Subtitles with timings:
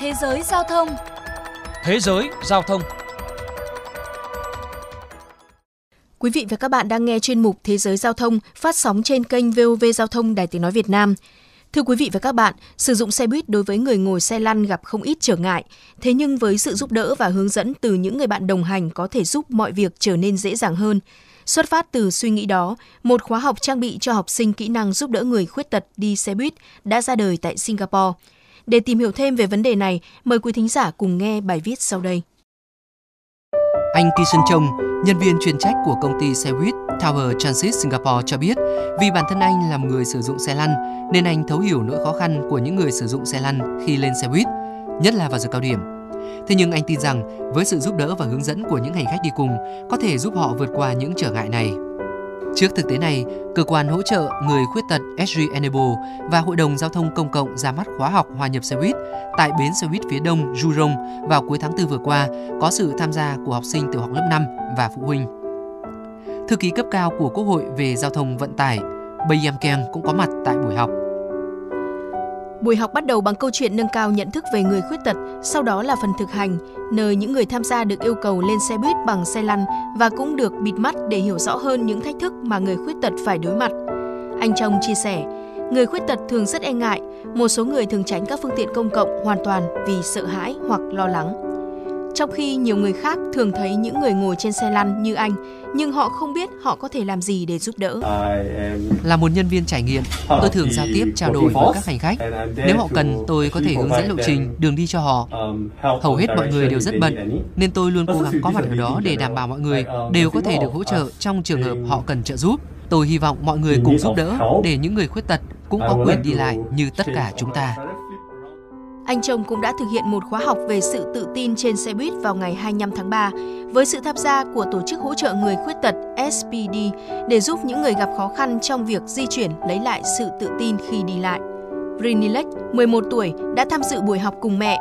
[0.00, 0.88] Thế giới giao thông
[1.84, 2.82] Thế giới giao thông
[6.18, 9.02] Quý vị và các bạn đang nghe chuyên mục Thế giới giao thông phát sóng
[9.02, 11.14] trên kênh VOV Giao thông Đài Tiếng Nói Việt Nam.
[11.72, 14.38] Thưa quý vị và các bạn, sử dụng xe buýt đối với người ngồi xe
[14.38, 15.64] lăn gặp không ít trở ngại.
[16.00, 18.90] Thế nhưng với sự giúp đỡ và hướng dẫn từ những người bạn đồng hành
[18.90, 21.00] có thể giúp mọi việc trở nên dễ dàng hơn.
[21.46, 24.68] Xuất phát từ suy nghĩ đó, một khóa học trang bị cho học sinh kỹ
[24.68, 26.54] năng giúp đỡ người khuyết tật đi xe buýt
[26.84, 28.12] đã ra đời tại Singapore.
[28.70, 31.60] Để tìm hiểu thêm về vấn đề này, mời quý thính giả cùng nghe bài
[31.64, 32.22] viết sau đây.
[33.94, 34.66] Anh Kisan Trông,
[35.04, 38.56] nhân viên chuyên trách của công ty xe buýt Tower Transit Singapore cho biết,
[39.00, 40.70] vì bản thân anh là người sử dụng xe lăn
[41.12, 43.96] nên anh thấu hiểu nỗi khó khăn của những người sử dụng xe lăn khi
[43.96, 44.46] lên xe buýt,
[45.02, 45.78] nhất là vào giờ cao điểm.
[46.48, 49.06] Thế nhưng anh tin rằng với sự giúp đỡ và hướng dẫn của những hành
[49.06, 49.56] khách đi cùng
[49.90, 51.72] có thể giúp họ vượt qua những trở ngại này.
[52.54, 55.94] Trước thực tế này, cơ quan hỗ trợ người khuyết tật SG Enable
[56.30, 58.96] và Hội đồng Giao thông Công cộng ra mắt khóa học hòa nhập xe buýt
[59.38, 62.28] tại bến xe buýt phía đông Jurong vào cuối tháng 4 vừa qua
[62.60, 64.44] có sự tham gia của học sinh tiểu học lớp 5
[64.76, 65.26] và phụ huynh.
[66.48, 68.78] Thư ký cấp cao của Quốc hội về giao thông vận tải,
[69.28, 70.90] Bayam Keng cũng có mặt tại buổi học.
[72.62, 75.16] Buổi học bắt đầu bằng câu chuyện nâng cao nhận thức về người khuyết tật,
[75.42, 76.58] sau đó là phần thực hành,
[76.92, 79.64] nơi những người tham gia được yêu cầu lên xe buýt bằng xe lăn
[79.98, 82.96] và cũng được bịt mắt để hiểu rõ hơn những thách thức mà người khuyết
[83.02, 83.70] tật phải đối mặt.
[84.40, 85.24] Anh Trông chia sẻ,
[85.72, 87.00] người khuyết tật thường rất e ngại,
[87.34, 90.54] một số người thường tránh các phương tiện công cộng hoàn toàn vì sợ hãi
[90.68, 91.49] hoặc lo lắng.
[92.14, 95.34] Trong khi nhiều người khác thường thấy những người ngồi trên xe lăn như anh,
[95.74, 98.00] nhưng họ không biết họ có thể làm gì để giúp đỡ.
[99.04, 101.98] Là một nhân viên trải nghiệm, tôi thường giao tiếp trao đổi với các hành
[101.98, 102.18] khách.
[102.56, 105.28] Nếu họ cần, tôi có thể hướng dẫn lộ trình, đường đi cho họ.
[106.02, 108.74] Hầu hết mọi người đều rất bận, nên tôi luôn cố gắng có mặt ở
[108.74, 111.76] đó để đảm bảo mọi người đều có thể được hỗ trợ trong trường hợp
[111.88, 112.60] họ cần trợ giúp.
[112.88, 115.98] Tôi hy vọng mọi người cùng giúp đỡ để những người khuyết tật cũng có
[116.06, 117.76] quyền đi lại như tất cả chúng ta.
[119.10, 121.94] Anh chồng cũng đã thực hiện một khóa học về sự tự tin trên xe
[121.94, 123.30] buýt vào ngày 25 tháng 3
[123.72, 125.94] với sự tham gia của tổ chức hỗ trợ người khuyết tật
[126.30, 126.76] SPD
[127.28, 130.50] để giúp những người gặp khó khăn trong việc di chuyển lấy lại sự tự
[130.58, 131.40] tin khi đi lại.
[132.02, 134.78] Rinilek, 11 tuổi, đã tham dự buổi học cùng mẹ.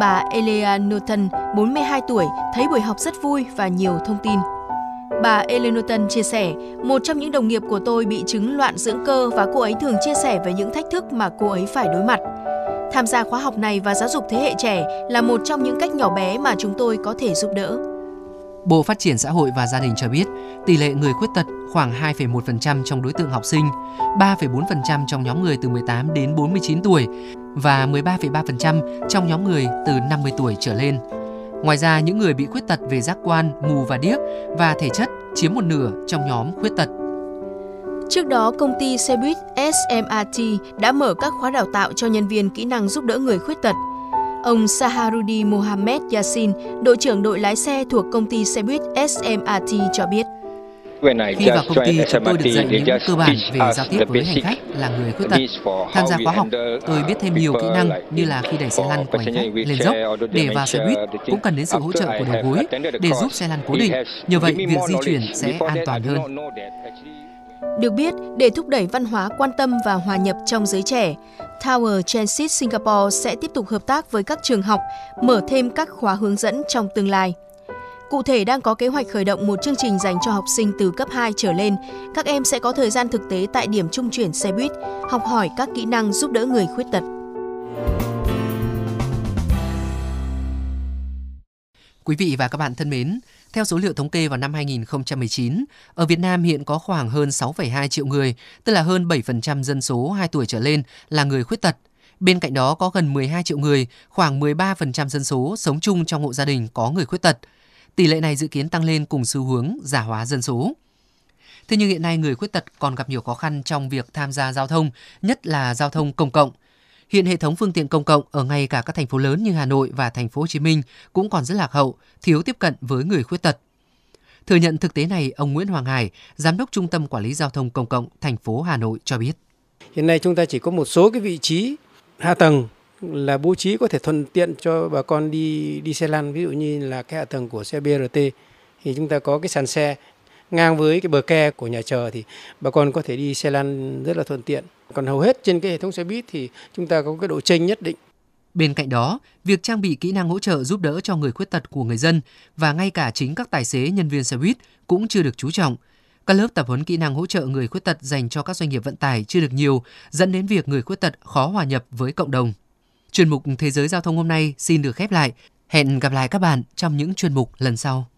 [0.00, 2.24] Bà Elea Norton, 42 tuổi,
[2.54, 4.38] thấy buổi học rất vui và nhiều thông tin.
[5.22, 6.52] Bà Eleanor chia sẻ,
[6.84, 9.74] một trong những đồng nghiệp của tôi bị chứng loạn dưỡng cơ và cô ấy
[9.80, 12.20] thường chia sẻ về những thách thức mà cô ấy phải đối mặt.
[12.92, 15.80] Tham gia khóa học này và giáo dục thế hệ trẻ là một trong những
[15.80, 17.78] cách nhỏ bé mà chúng tôi có thể giúp đỡ.
[18.64, 20.24] Bộ Phát triển Xã hội và Gia đình cho biết,
[20.66, 23.64] tỷ lệ người khuyết tật khoảng 2,1% trong đối tượng học sinh,
[24.18, 27.06] 3,4% trong nhóm người từ 18 đến 49 tuổi
[27.54, 30.98] và 13,3% trong nhóm người từ 50 tuổi trở lên.
[31.62, 34.18] Ngoài ra, những người bị khuyết tật về giác quan, mù và điếc
[34.58, 36.88] và thể chất chiếm một nửa trong nhóm khuyết tật
[38.10, 40.42] Trước đó, công ty xe buýt SMRT
[40.80, 43.62] đã mở các khóa đào tạo cho nhân viên kỹ năng giúp đỡ người khuyết
[43.62, 43.74] tật.
[44.44, 46.52] Ông Saharudi Mohammed Yassin,
[46.82, 50.26] đội trưởng đội lái xe thuộc công ty xe buýt SMRT cho biết.
[51.38, 54.24] Khi vào công ty, chúng tôi được dạy những cơ bản về giao tiếp với
[54.24, 55.38] hành khách là người khuyết tật.
[55.92, 56.46] Tham gia khóa học,
[56.86, 59.48] tôi biết thêm nhiều kỹ năng như là khi đẩy xe lăn của hành khách
[59.54, 59.94] lên dốc.
[60.32, 62.66] Để vào xe buýt cũng cần đến sự hỗ trợ của đầu gối
[63.00, 63.92] để giúp xe lăn cố định.
[64.28, 66.36] Nhờ vậy, việc di chuyển sẽ an toàn hơn.
[67.80, 71.14] Được biết, để thúc đẩy văn hóa quan tâm và hòa nhập trong giới trẻ,
[71.62, 74.80] Tower Transit Singapore sẽ tiếp tục hợp tác với các trường học,
[75.22, 77.34] mở thêm các khóa hướng dẫn trong tương lai.
[78.10, 80.72] Cụ thể đang có kế hoạch khởi động một chương trình dành cho học sinh
[80.78, 81.76] từ cấp 2 trở lên.
[82.14, 84.70] Các em sẽ có thời gian thực tế tại điểm trung chuyển xe buýt,
[85.10, 87.17] học hỏi các kỹ năng giúp đỡ người khuyết tật.
[92.08, 93.20] Quý vị và các bạn thân mến,
[93.52, 95.64] theo số liệu thống kê vào năm 2019,
[95.94, 99.80] ở Việt Nam hiện có khoảng hơn 6,2 triệu người, tức là hơn 7% dân
[99.80, 101.76] số 2 tuổi trở lên là người khuyết tật.
[102.20, 106.22] Bên cạnh đó có gần 12 triệu người, khoảng 13% dân số sống chung trong
[106.22, 107.38] hộ gia đình có người khuyết tật.
[107.96, 110.72] Tỷ lệ này dự kiến tăng lên cùng xu hướng giả hóa dân số.
[111.68, 114.32] Thế nhưng hiện nay người khuyết tật còn gặp nhiều khó khăn trong việc tham
[114.32, 114.90] gia giao thông,
[115.22, 116.50] nhất là giao thông công cộng–
[117.10, 119.52] Hiện hệ thống phương tiện công cộng ở ngay cả các thành phố lớn như
[119.52, 120.82] Hà Nội và thành phố Hồ Chí Minh
[121.12, 123.58] cũng còn rất lạc hậu, thiếu tiếp cận với người khuyết tật.
[124.46, 127.34] Thừa nhận thực tế này, ông Nguyễn Hoàng Hải, giám đốc Trung tâm Quản lý
[127.34, 129.32] giao thông công cộng thành phố Hà Nội cho biết.
[129.92, 131.76] Hiện nay chúng ta chỉ có một số cái vị trí
[132.18, 132.68] hạ tầng
[133.02, 136.42] là bố trí có thể thuận tiện cho bà con đi đi xe lăn, ví
[136.42, 138.18] dụ như là cái hạ tầng của xe BRT
[138.84, 139.96] thì chúng ta có cái sàn xe
[140.50, 142.24] ngang với cái bờ ke của nhà chờ thì
[142.60, 144.64] bà con có thể đi xe lăn rất là thuận tiện.
[144.94, 147.40] Còn hầu hết trên cái hệ thống xe buýt thì chúng ta có cái độ
[147.40, 147.96] chênh nhất định.
[148.54, 151.50] Bên cạnh đó, việc trang bị kỹ năng hỗ trợ giúp đỡ cho người khuyết
[151.50, 152.20] tật của người dân
[152.56, 154.56] và ngay cả chính các tài xế nhân viên xe buýt
[154.86, 155.76] cũng chưa được chú trọng.
[156.26, 158.68] Các lớp tập huấn kỹ năng hỗ trợ người khuyết tật dành cho các doanh
[158.68, 161.84] nghiệp vận tải chưa được nhiều, dẫn đến việc người khuyết tật khó hòa nhập
[161.90, 162.52] với cộng đồng.
[163.12, 165.32] Chuyên mục Thế giới Giao thông hôm nay xin được khép lại.
[165.68, 168.08] Hẹn gặp lại các bạn trong những chuyên mục lần sau.